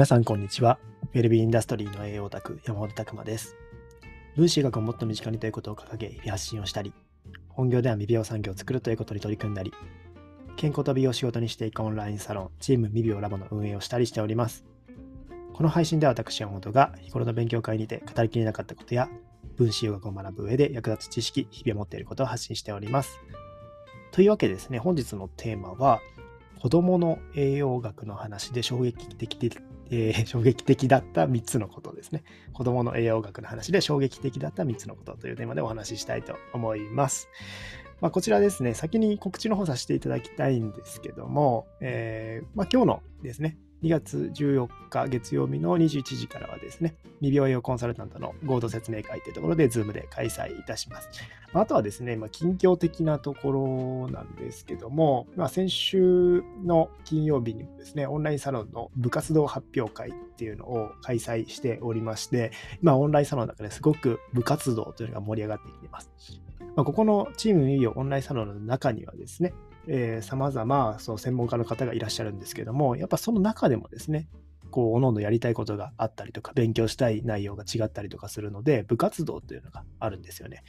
[0.00, 0.78] 皆さん、こんにちは。
[1.12, 3.54] ウェルビーインダストリーの栄養オタク、山本拓馬です。
[4.34, 6.94] 分子医学をもっと身近にということを掲げ、日々発信をしたり、
[7.50, 9.74] 本業では未病産業を作るということに取り組んだり、
[10.56, 14.64] 健康と美容を仕事にしていくオンラインサロン、チーム未病ラボの運営をしたりしております。
[15.52, 19.10] この配信では私、山本が日頃の勉強会にて語りきれなかったことや、
[19.58, 23.20] 分子医学を学ぶ上で役立つ知識、日々持っていることを発信しております。
[24.12, 26.00] というわけでですね、本日のテーマは、
[26.58, 29.50] 子供の栄養学の話で衝撃的で、
[29.90, 32.22] えー、衝撃的だった3つのことですね。
[32.52, 37.28] 子供の栄養学の話で衝撃的だった3つのことというテーマでお話ししたいと思います。
[38.00, 51.08] まあ、こちらですね、先に告知の方させていただきたいんですけども、えー、まあ、今日のですね、2月14日月曜日の21時からはですね、未病用コンサルタントの合同説明会というところで、ズームで開催いたします。
[51.52, 66.10] あとはですね、まあ、近況的なところなんですけども、まあ、先週の金曜日にもですね、オンラインサロンの部活動発表会っていうのを開催しておりまして、今、オンラインサロンの中ですごく部活動というのが盛り上がってきています。
[66.76, 69.54] まあ、ここのチーム未病オンラインサロンの中にはですね、
[69.86, 74.28] えー、様々そう専門家の方がいらっしゃるんですけども、やっぱその中でもですね、
[74.70, 80.62] こう、おのおのやりたいことがあったりとか、勉強したい内容が違ったりとかするので、部活動というのがあるんですよね。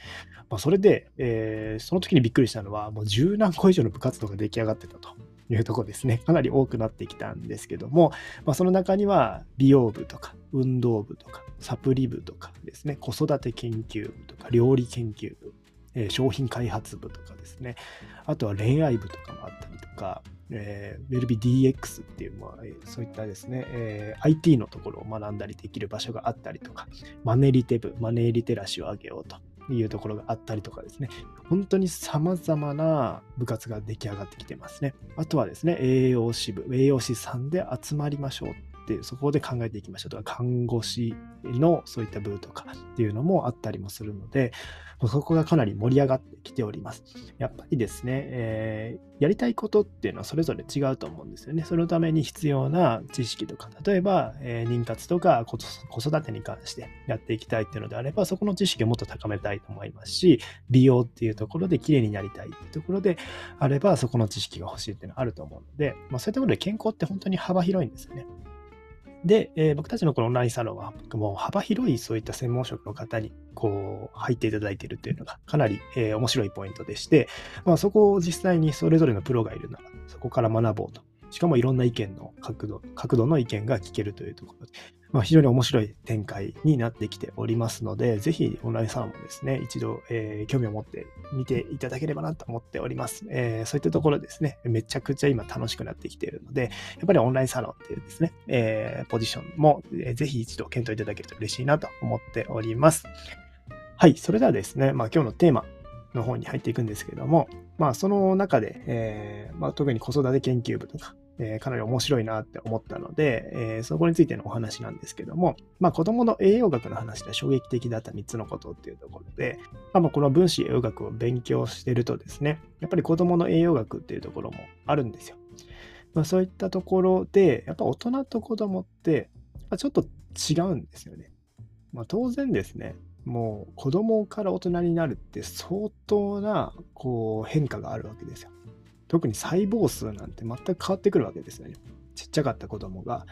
[0.50, 5.10] まあ、それで、えー、その時にびっくりしたのは、もう十何個以上の部活動が出来上がってたと
[5.48, 6.18] いうところですね。
[6.18, 8.10] かなり多くなってきたんですけども、
[8.44, 15.54] まあ、その中には美容部とか、運動部とか、サプリ部とかですね、子育て研究部とか、料理研究部、
[15.94, 17.76] えー、商品開発部とかですね、
[18.24, 26.86] あとは恋愛部とかもあったりとか、えー、ウェルビ DX っていう、まあ、そういったですね、えー、IT のところを学んだりできる場所があったりとか、
[27.24, 29.36] マネリテ部、マネーリテラシーを上げようと
[29.72, 31.08] いうところがあったりとかですね、
[31.48, 34.94] 本当に様々な部活が出来上がってきてますね。
[35.16, 44.52] あとはですね、栄養士部、栄養士さんで集まりましょうってそこで考えていきましょうとか、看護師のそういった部とかっていうのもあったりもするので、
[45.08, 47.02] そこがかなり盛り上がってきております。
[47.38, 51.64] やっぱりですね、えー、やりたいことっていうのはそれぞれ違うと思うんですよね。
[51.64, 55.56] そのために必要な知識とか、例えば、えー、妊活とか子
[56.00, 63.18] 育てに関してやっていきたいっていうのであれば、そこの知識をもっと高めたいと思いますし、美容っていうところで綺麗になりたいっていうところで
[63.58, 68.24] あれば、そこの知識が欲しいっていうのはあると思うので、まあ、そういったころで健康って本当に幅広いんですよね。
[69.24, 77.28] で、えー、僕たちのこのオンラインサロンは、もう幅広いそういった専門職の方に、こう、入っていただいているというのが、かなり、えー、面白いポイントでして、
[77.64, 81.02] まあ、そこを実際にそれぞれのプロがいるなら、そこから学ぼうと。
[81.30, 84.72] しかもいろんな意見の角度、角度の意見が聞けるというところで、
[85.12, 96.68] まあ、非常に面白い展開になってきておりますので、ぜひオンラインサロンもですね、一度、えー、興味を持って見ていただければなと思っております、えー、そういったところですね、めちゃくちゃ今楽しくなってきているので、や
[97.04, 103.04] っぱりオンラインサロンっていうですね、えー、ポジションも、えー、ぜひ一度検討いただけると嬉しいなと思っております。
[103.96, 105.64] はい、それではですね、まあ、今日のテーマ
[106.14, 107.48] の方に入っていくんですけども、
[107.78, 119.58] まあ、その中で、えーまあ、特に子育て研究部とか、えー、かなり面白いなって思ったので、えー、そこについてのお話なんですけども、まあ、子供の栄養学の話で衝撃的だった3つのことっていうところで、
[119.92, 125.36] まあ、この分子栄養学を勉強してるとですね、やっぱり子供の栄養学っていうところもあるんですよ。
[126.14, 129.28] まあ、そういったところで、やっぱ大人と子供って、
[129.76, 130.04] ちょっと
[130.36, 131.32] 違うんですよね。
[131.92, 132.94] まあ、当然ですね、
[133.24, 138.50] もう子供から大人になるって相当なこう変化があるわけですよ。
[139.12, 141.74] 特に細胞数なんて全く変わってくるわけですよね。
[142.14, 143.26] ちっちゃかった子供が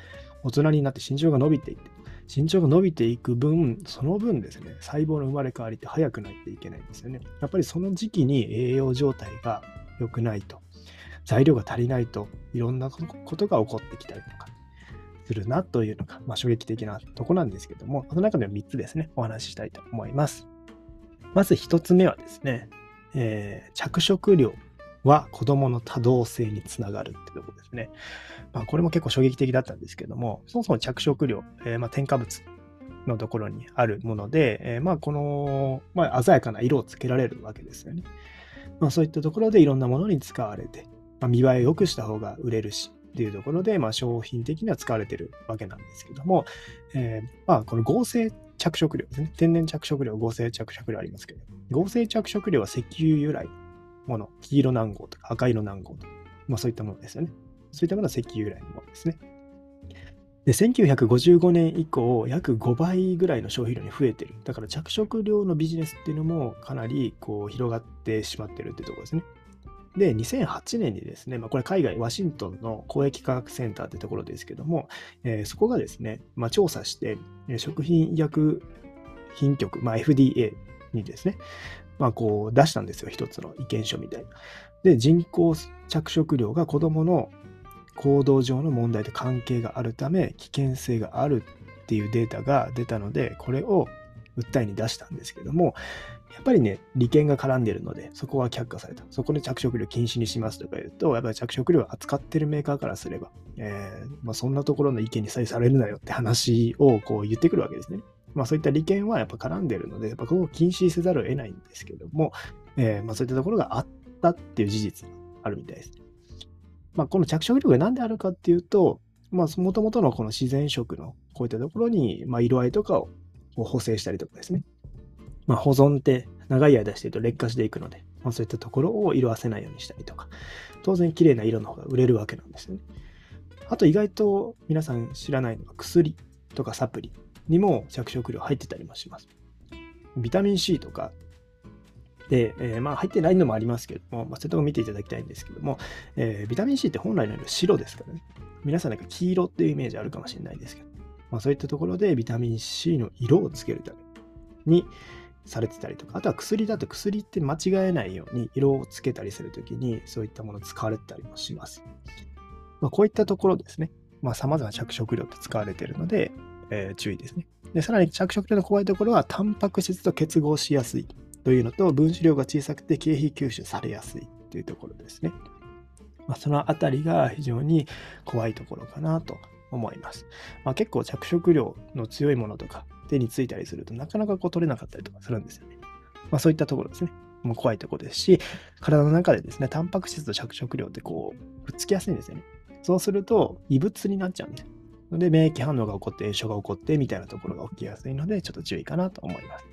[0.45, 1.91] 大人になって身長が伸びていって、
[2.29, 7.23] 身長が伸びていく分、その分ですね、細胞の生まれ変わりって早くなっていけないんですよね。
[7.41, 9.63] やっぱりその時期に栄養状態が
[9.99, 10.61] 良くないと、
[11.25, 14.49] 材料が足りないといろんなことが起こってきたりとか
[15.25, 20.47] するなというのが、まあ、衝撃的なとこなんですけども、その中では3つですね、お話ししたいと思います。
[21.33, 22.69] まず1つ目はですね、
[23.15, 24.53] えー、着色料
[25.05, 27.91] は子供の多動性につながるってとこですね。
[28.53, 32.43] まあ、これも結構衝撃的だったんですけども、そもそも着色料、えー、まあ添加物
[33.07, 38.03] のところにあるもので、えー、まあこの、まあ、鮮やかな色をつけられるわけですよね。
[38.79, 40.87] まあ、そういったところでいろんなものに使われて、
[41.21, 46.45] まあ、見栄えを良くした方が売れるし、っていうところで、まあ、商品的には使われてるわけなんですけども、
[46.95, 49.33] えー、まあ、この合成着色料ですね。
[49.37, 53.49] 天然着色料、合成着色料ありますけど、合成着色料は石油由来
[54.07, 56.13] もの、黄色南号とか赤色南号とか、
[56.49, 57.31] まあ、そういったものですよね。
[57.73, 59.19] そういったものは石油由来のものですね。
[60.45, 64.35] で、1955年以降、約5倍ぐらいの消費量に増えてる。
[64.45, 69.23] だから着色料のビジネスっていうのもかなりこう広がってしまってるっていうところですね。
[69.97, 74.89] で、2008年にですね、まあ、これ海外、ワシントンの公益科学センターってところですけども、
[75.25, 77.19] えー、そこがですね、まあ、調査して、
[77.57, 78.63] 食品医薬
[79.35, 80.55] 品局、まあ、FDA
[80.93, 81.37] にですね、
[82.01, 84.29] まあ、こう出したんですよ、一つの意見書みたいな。
[84.83, 85.55] で、人工
[85.89, 87.31] 着色料が子供の
[87.97, 91.45] 行動上の問題と関係があるため、危険性がある
[91.83, 93.87] っていうデータが出たので、これを
[94.39, 95.75] 訴えに出したんですけども、
[96.33, 99.05] やっぱりね、利権が絡んでるので、そこは却下された。
[99.11, 108.01] そこで着色料禁止にしますとか言うと、やっぱり着色料を扱ってるメーカーからすれば、えー、まあ、そんなところの意見にさえされるなよって話をこう言ってくるわけですね。
[108.35, 112.33] まあそういった利権はやっぱ絡んでるので、やっぱここを禁止せざるを得ないんですけども、
[112.77, 113.87] えー、まあそういったところがあっ
[114.23, 115.93] たっていう事実があるみたいです。
[116.95, 119.01] まあこの着色料が何であるかっていうと、
[119.31, 123.09] まあもともとのこの自然色のこういったところに、まあ、色合いとかを
[123.57, 124.63] 補正したりとかですね。
[125.47, 130.29] まあ、保存って長い間してると劣化していくので、まあ、そういったところを色あせないようにしたりとか、
[130.83, 132.81] 当然綺麗な色の方が売れるわけなんですよね。
[133.69, 136.17] あと意外と皆さん知らないのが薬
[136.55, 137.13] とかサプリ
[137.51, 139.29] にも着色料入ってたりもします。
[140.17, 141.13] ビタミン C とか
[142.31, 145.79] で、えー、まあ入ってないのもありますけども、まあ、そういうとこ見ていただきたいんですけども、
[146.17, 148.23] えー、ビタミン C って本来の色白ですからね。
[148.65, 150.89] 皆さんなんか黄色っていうイメージあるかもしれないですけど、
[151.31, 153.99] まあ、そういったところでビタミン C の色をつけるため
[154.67, 154.87] に、
[155.47, 161.83] されてたりとか、あとは薬だと薬って間違えないように色をつけたりするときにそういったもの使われてたりもします。
[162.81, 163.91] まあ、こういったところですね、
[164.23, 166.31] まあ、様々な着色料って使われてるので、
[166.71, 167.47] えー、注意ですね。
[167.75, 171.07] で、さらに着色料の怖いところは、タンパク質と結合しやすい
[171.45, 175.33] というのと、分子量が小さくて経費吸収されやすいというところですね。
[176.27, 177.87] まあ、そのあたりが非常に
[178.25, 179.37] 怖いところかなと
[179.73, 180.27] 思います。
[180.65, 185.79] まあ、結構着色料の強いものとか手についたりするとなかなかこう取れなかったりとかするんですよね。
[186.31, 187.11] まあ、そういったところですね。
[187.43, 188.41] もう怖いところですし、
[188.81, 192.45] 体の中でですね、タンパク質と着色料ってこう、くっつきやすいんですよね。
[192.83, 194.67] そうすると異物になっちゃうんです。
[195.19, 199.65] で、免疫反応が起こって、炎症が起こってみたいなところが起きやすいので、ちょっと注意かなと思います。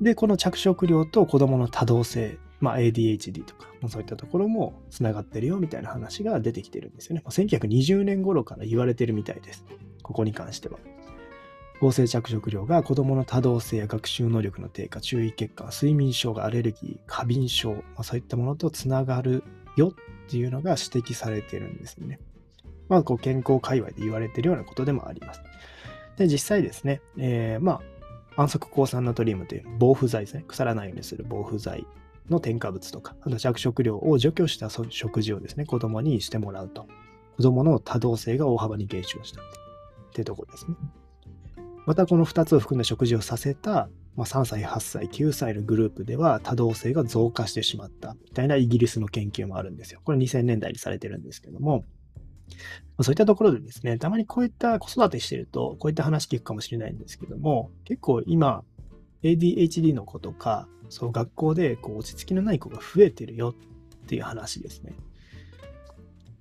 [0.00, 7.22] で、この着色料と子供の多動性、まあ、ADHD とか、そういったところもつながってるよみたいな話が出てきてるんですよね。
[7.26, 9.64] 1920年頃から言われてるみたいです。
[10.02, 10.78] ここに関しては。
[11.80, 19.42] 合成着色料が子供の多動性や学習能力の低下、注意欠陥、睡眠障害、アレルギー、過敏症、まあ、そういったものとつながる
[19.76, 22.20] よっていうのが指摘されてるんですよね。
[22.88, 25.42] まあ、こう健康界隈で言われているようなことでもあります。
[26.16, 27.80] で、実際ですね、えー、ま
[28.36, 30.44] あ、安息抗酸ナトリウムという防腐剤ですね。
[30.46, 31.86] 腐らないようにする防腐剤
[32.28, 36.86] の添加物とか、あと着色料を除去した食事をですね、子供にしてもらうと。
[37.36, 39.44] 子供の多動性が大幅に減少したっ
[40.12, 40.76] ていうところですね。
[41.86, 50.00] またこの2つを含んだ食事をさせた、まあ、3歳、8歳、9歳のグループでは多動性が増加してしまったみたいなイギリスの研究もあるんですよ。
[50.04, 51.84] これ2000年代にされてるんですけども、
[53.02, 58.62] そういったところでですね、たまにこういった子育てしてると、こういった話聞くかもしれないんですけども、結構今、
[59.22, 63.54] ADHD の子とか、そう学校でこう落ち着きのない子が増えてるよ
[64.04, 64.94] っていう話ですね。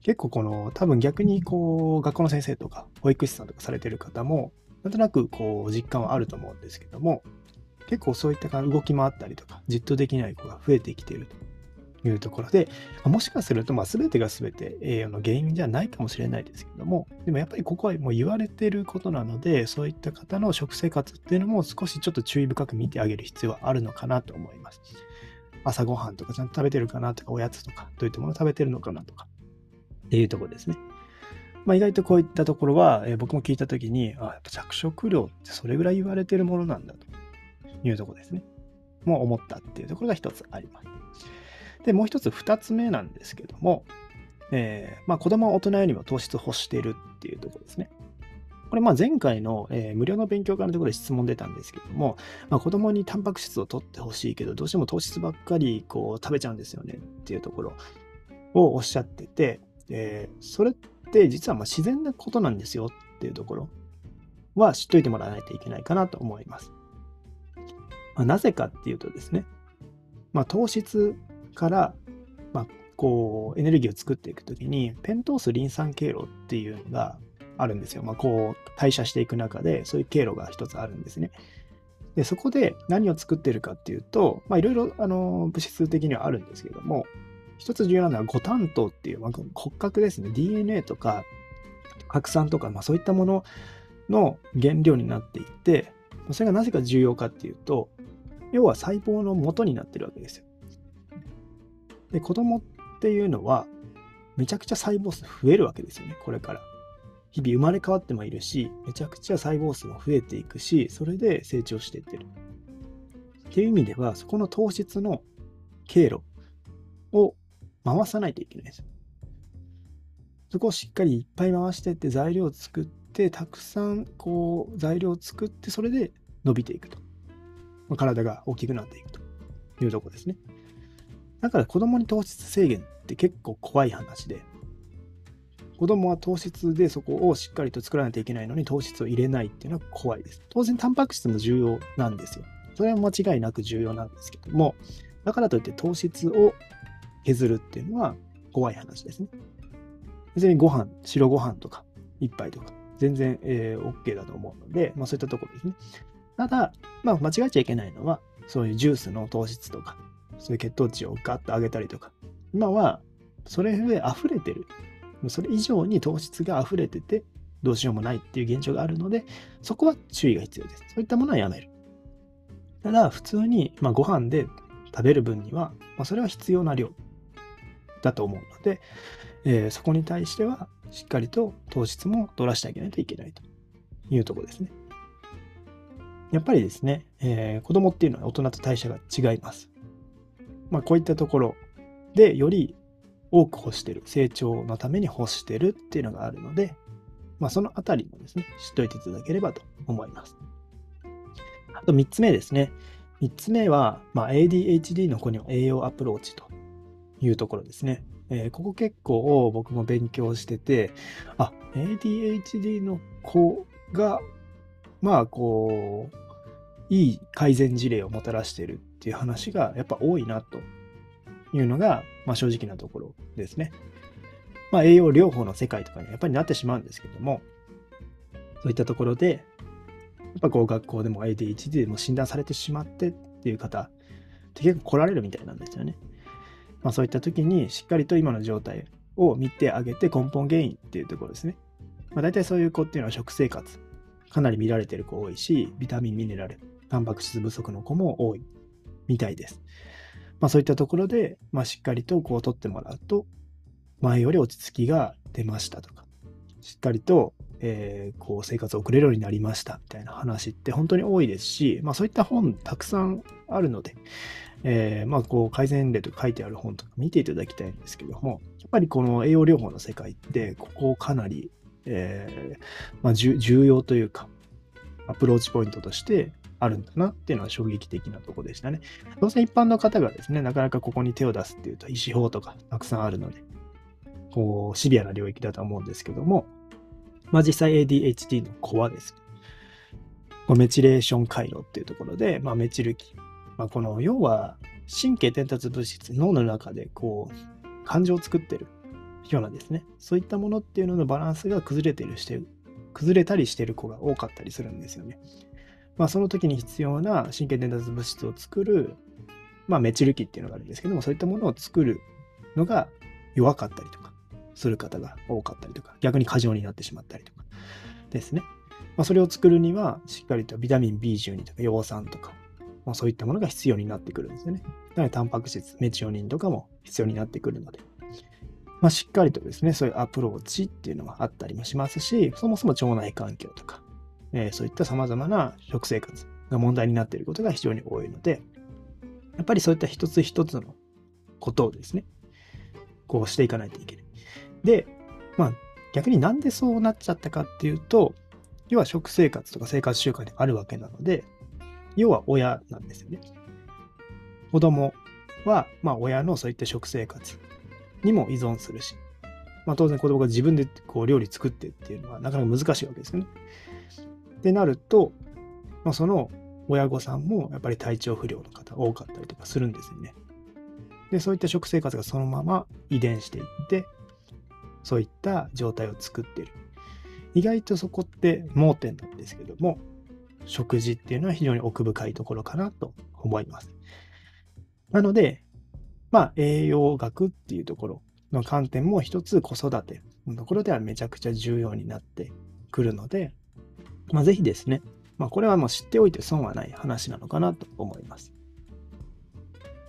[0.03, 4.51] 結構この多分逆にこう学校の先生とか保育士さんとかされてる方も
[4.83, 7.23] なんとなくこう実感はあると思うんですけども
[7.87, 11.35] 結構そういった動き回ったりとかじっとできない子が増えてきてると
[12.05, 12.67] いうところで
[13.05, 24.81] もしかするとまあ全てが全て栄養の原因じゃないかもしれないですけどもでもやっぱりここはもう言われてることなのでそういった方の食生活っていうのも少しちょっと注意深く見てあげる必要はあるのかなと思います。
[25.65, 29.27] 朝ごはんとかちゃんと食べてるかなとかおやつとかどういったもの食べてるのかなとか
[30.07, 30.77] っていうところですね。
[31.65, 37.07] まあ、意外とこういったところは、えー、僕も聞いたときに、あ、やっぱ着色料ってそれぐらい言われてるものなんだと
[37.87, 38.43] いうとこですね。
[39.05, 40.87] もう思ったっていうところが一つあります。
[41.85, 43.83] で、もう一つ二つ目なんですけども、
[44.51, 47.89] えー、まあ、子供は大人よりも糖質を欲しているっていうところですね。
[48.69, 52.17] これま前回の、えー、無料の勉強会のところで質問出たんですけども、
[52.49, 57.73] まあ、子供にタンパク質を取ってほしいけど、どうしても糖質ばっかりこう食べちゃうんですよねっていうところ
[58.55, 59.59] をおっしゃってて、
[59.89, 60.73] えー、それっ
[61.11, 63.69] て実はま自然なことなんですよっていうところ
[64.55, 66.71] は知っといてもらわないといけないかなと思います。
[68.15, 69.45] まあ、なぜかっていうとですね、
[70.31, 71.15] まあ、糖質
[71.53, 71.93] から、
[72.51, 77.17] まあ、こうエネルギーを作っていくときにペントースリン酸経路っていうのが
[77.57, 78.03] あるんですよ。
[78.03, 81.31] まあ、こう代謝していく中でそういう経路が一つあるんですね。
[82.15, 87.05] でそこで何を作ってるかっていうと、まあ、いろいろあの物質的にはあるんですけども、
[87.57, 90.29] 一つ重要なのは五炭糖っていう、まあ、骨格ですね。
[90.31, 91.23] DNA とか
[92.07, 93.43] 核酸とか、まあ、そういったもの
[94.09, 95.91] の原料になっていて、
[96.31, 97.89] それがなぜか重要かっていうと、
[98.51, 100.45] 要は細胞の元になってるわけですよ。
[102.13, 102.61] で、子供っ
[103.01, 103.67] ていうのは、
[104.37, 106.61] めちゃくちゃ細胞数増えるわけですよね、これから。
[107.31, 112.27] 日々生まれ変わってもいるし、めちゃくちゃ細胞数も増えていくし、それで成長していってる。
[113.49, 115.23] っていう意味では、そこの糖質の
[115.85, 116.21] 経路
[117.11, 117.35] を
[117.83, 118.83] 回さないといけないです。
[120.49, 126.11] そこをしっかりいっぱい回していって材料を作って、たくさんこう材料を作って、それで
[126.45, 126.99] 伸びていくと。
[127.97, 129.19] 体が大きくなっていくと
[129.83, 130.35] いうとこですね。
[131.43, 134.39] だから子供に糖質制限って結構怖い話で、
[135.77, 140.41] 子供は糖質でそこをしっかりと作らないといけないのに糖質を入れないっていうのは怖いです。
[140.47, 142.45] 当然タンパク質も重要なんですよ。
[142.75, 144.73] それは間違いなく重要なんですけども、
[145.25, 146.53] だからといって糖質を
[147.25, 148.15] 削るっていうのは
[148.53, 149.27] 怖い話ですね。
[150.35, 151.83] 別にご飯、白ご飯とか
[152.21, 155.73] 一杯とか全然、えー、OK だと思うので、まあそういったところですね。
[156.37, 156.71] ただ、
[157.03, 159.97] まあ間違えちゃいけないのは、そういうジュースの糖質とか、
[160.39, 162.11] そういう血糖値をガッと上げたりとか、
[162.53, 163.01] 今は
[163.45, 164.65] それで溢れてる。
[165.29, 167.23] それ以上に糖質が溢れてて、
[167.61, 169.23] どうしようもないっていう現状があるので、
[169.61, 170.83] そこは注意が必要です。
[170.89, 171.69] そういったものはやめる。
[172.83, 174.47] ただ、普通に、まあ、ご飯で
[174.93, 176.91] 食べる分には、まあ、それは必要な量
[178.01, 178.81] だと思うので、
[179.45, 183.41] えー、そこに対しては、しっかりと糖質も取らせてあげないといけないと
[184.09, 184.71] いうとこですね。
[186.31, 189.69] やっぱりですね、えー、子供っていうのは大人と代謝が違います。
[190.69, 191.55] まあ、こういったところ
[192.15, 192.75] でより
[193.31, 196.75] 多く欲してる、成長のために欲してるっていうのがあるので、
[197.39, 200.37] まあ、そのあたりもですね、知っておいていただければと思います。
[201.73, 202.71] あと3つ目ですね。
[203.21, 206.45] 3つ目は、まあ、ADHD の子には栄養アプローチと
[207.19, 208.03] いうところですね。
[208.29, 210.91] えー、ここ結構僕も勉強してて、
[211.37, 214.19] あ、ADHD の子が、
[215.01, 216.15] まあこう、
[216.89, 220.59] いい改善事例をもたらしてるっていう話がやっぱ多いなと
[221.51, 223.73] いうのが、まあ、正直なところですね。
[224.71, 227.41] まあ、栄養療法の世界とかにやっぱりなってしまうんですけども、
[228.61, 229.43] そういったところで、
[230.19, 233.91] やっぱこう学校でも ADHD でも診断されてしまってっていう方っ
[234.53, 235.97] て結構来られるみたいなんですよね。
[236.81, 238.85] まあそういった時にしっかりと今の状態
[239.17, 241.57] を見てあげて根本原因っていうところですね。
[242.11, 243.79] まあ大体そういう子っていうのは食生活
[244.29, 246.57] かなり見られてる子多いし、ビタミン、ミネラル、
[246.87, 248.41] タンパク質不足の子も多い
[249.13, 249.61] みたいです。
[250.39, 253.25] まあそういったところで、まあしっかりとこう取ってもらうと、
[254.01, 256.03] 前より落ち着きが出ましたとか、
[256.61, 257.33] しっかりと
[257.65, 263.95] えー、こう生活を送れるようになりましたみたいな話って本当に多いですし、まあ、そういった本たくさんあるので、
[264.65, 271.51] えー、まあこう改善例と書いてある本とか見ていただきたいんですけども、やっぱりこの栄養療法の世界って、ここをかなり、
[271.85, 272.63] えー、
[273.01, 274.27] まあ、重要というか、
[275.07, 278.81] アプローチポイントとしてあるんだなっていうのは衝撃的なとこでしたね。
[279.19, 283.43] 当然一般の方がですね、なかなかここに手を出すっていうと、医師法とかたくさんあるので、
[284.31, 286.45] こう、シビアな領域だと思うんですけども、
[287.31, 289.15] まあ、実際 ADHD の子はです
[290.49, 293.15] ね、メチレーション回路っていうところで、まあ、メチル基。
[293.57, 294.57] まあ、この要は
[294.89, 298.67] 神経伝達物質、脳の中でこう感情を作ってる
[299.29, 302.41] ようなですね、そういったものっていうののバランスが崩れてるして、
[302.93, 305.19] 崩れたりしてる子が多かったりするんですよね。
[305.97, 308.95] まあ、その時に必要な神経伝達物質を作る、
[309.67, 311.99] まあ、メチル基っていうのがあるんですけども、そういったものを作る
[312.55, 312.87] のが
[313.35, 314.11] 弱かったりとか、
[314.55, 317.43] する方が多かったりとか、逆に過剰になってしまったりとか
[318.09, 318.41] ですね。
[318.95, 322.33] まあ、それを作るには、しっかりとビタミン B12 とか葉酸とか、
[322.85, 324.61] まあ、そういったものが必要になってくるんですよね。
[324.95, 327.79] なので、タンパク質、メチオニンとかも必要になってくるので、
[328.81, 333.81] まあ、しっかりとですね、そういうアプローチっていうのがあったりもしますし、そもそも腸内環境とか、
[334.33, 338.41] え、そういった様々な食生活が問題になっていることが非常に多いので、
[339.37, 340.75] やっぱりそういった一つ一つの
[341.39, 342.05] ことをですね、
[343.07, 344.05] こうしていかないといけない。
[344.63, 344.87] で、
[345.37, 345.53] まあ、
[345.93, 348.13] 逆になんでそうなっちゃったかっていうと、
[348.69, 351.23] 要は食生活とか生活習慣であるわけなので、
[351.95, 353.19] 要は親なんですよね。
[354.51, 354.93] 子供
[355.45, 357.37] は、まあ、親のそういった食生活
[358.03, 358.95] にも依存するし、
[359.65, 363.27] まあ、当然子供が自分でこう料理作ってっていうのはなかなか難しいわけですよね。
[364.43, 365.13] ってなると、
[365.85, 366.29] まあ、その
[366.67, 370.13] 親御さんもやっぱり体調不良の方多かったりとかするんですよね。
[371.11, 373.85] で、そういった食生活がそのまま遺伝していって、
[374.83, 376.49] そういった状態を作ってる。
[377.35, 379.77] 意外とそこって盲点なんですけども、
[380.45, 383.73] 食事っていうのは非常に奥深いところかなと思います。
[384.91, 385.41] なので、
[386.11, 388.01] まあ、栄養学っていうところ
[388.33, 392.29] の観点も一つ子育てのところではめちゃくちゃ重要になって
[392.71, 393.33] くるので、
[394.11, 394.81] まあ、ぜひですね、
[395.17, 398.33] まあ、これはもう知っておいて損はない話なのかなと思います。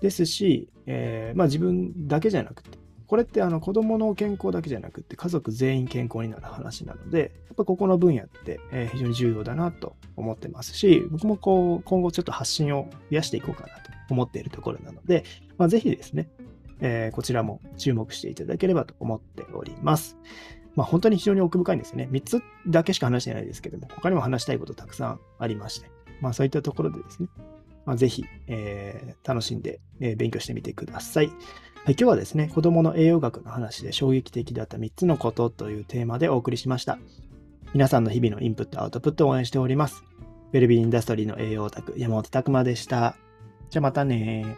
[0.00, 8.60] ですし、えーまあ、自分だけじゃなくて、これってあの子供の健康だけじゃなくて家族全員健康になる話なので、やっぱここの分野って
[8.92, 15.24] 非常に重要だなと思ってますし、僕もこう今後ちょっと発信を増やしていこうかなと思っているところなので、
[15.58, 16.28] まあ、ぜひですね、
[16.80, 20.16] えー、こちらも注目していただければと思っております。
[20.76, 22.08] まあ、本当に非常に奥深いんですよね。
[22.10, 25.90] 3つだけしか話してないですけども、他にも話したいことたくさんありまして、
[26.20, 27.28] まあ、そういったところでですね、
[27.86, 31.28] まあ、ぜひ、えー、楽しんで、えー、勉強してみてください。
[31.28, 31.36] はい、
[31.90, 36.98] 今日はですね、子供の栄養学の話で衝撃的だった3つのことというテーマでお送りしました。
[37.74, 40.02] 皆さんの日々のインプット、アウトプットを応援しております。
[40.52, 43.16] ウェルビーインダストリーの栄養オタク、山本拓馬でした。
[43.68, 44.56] じゃあまたね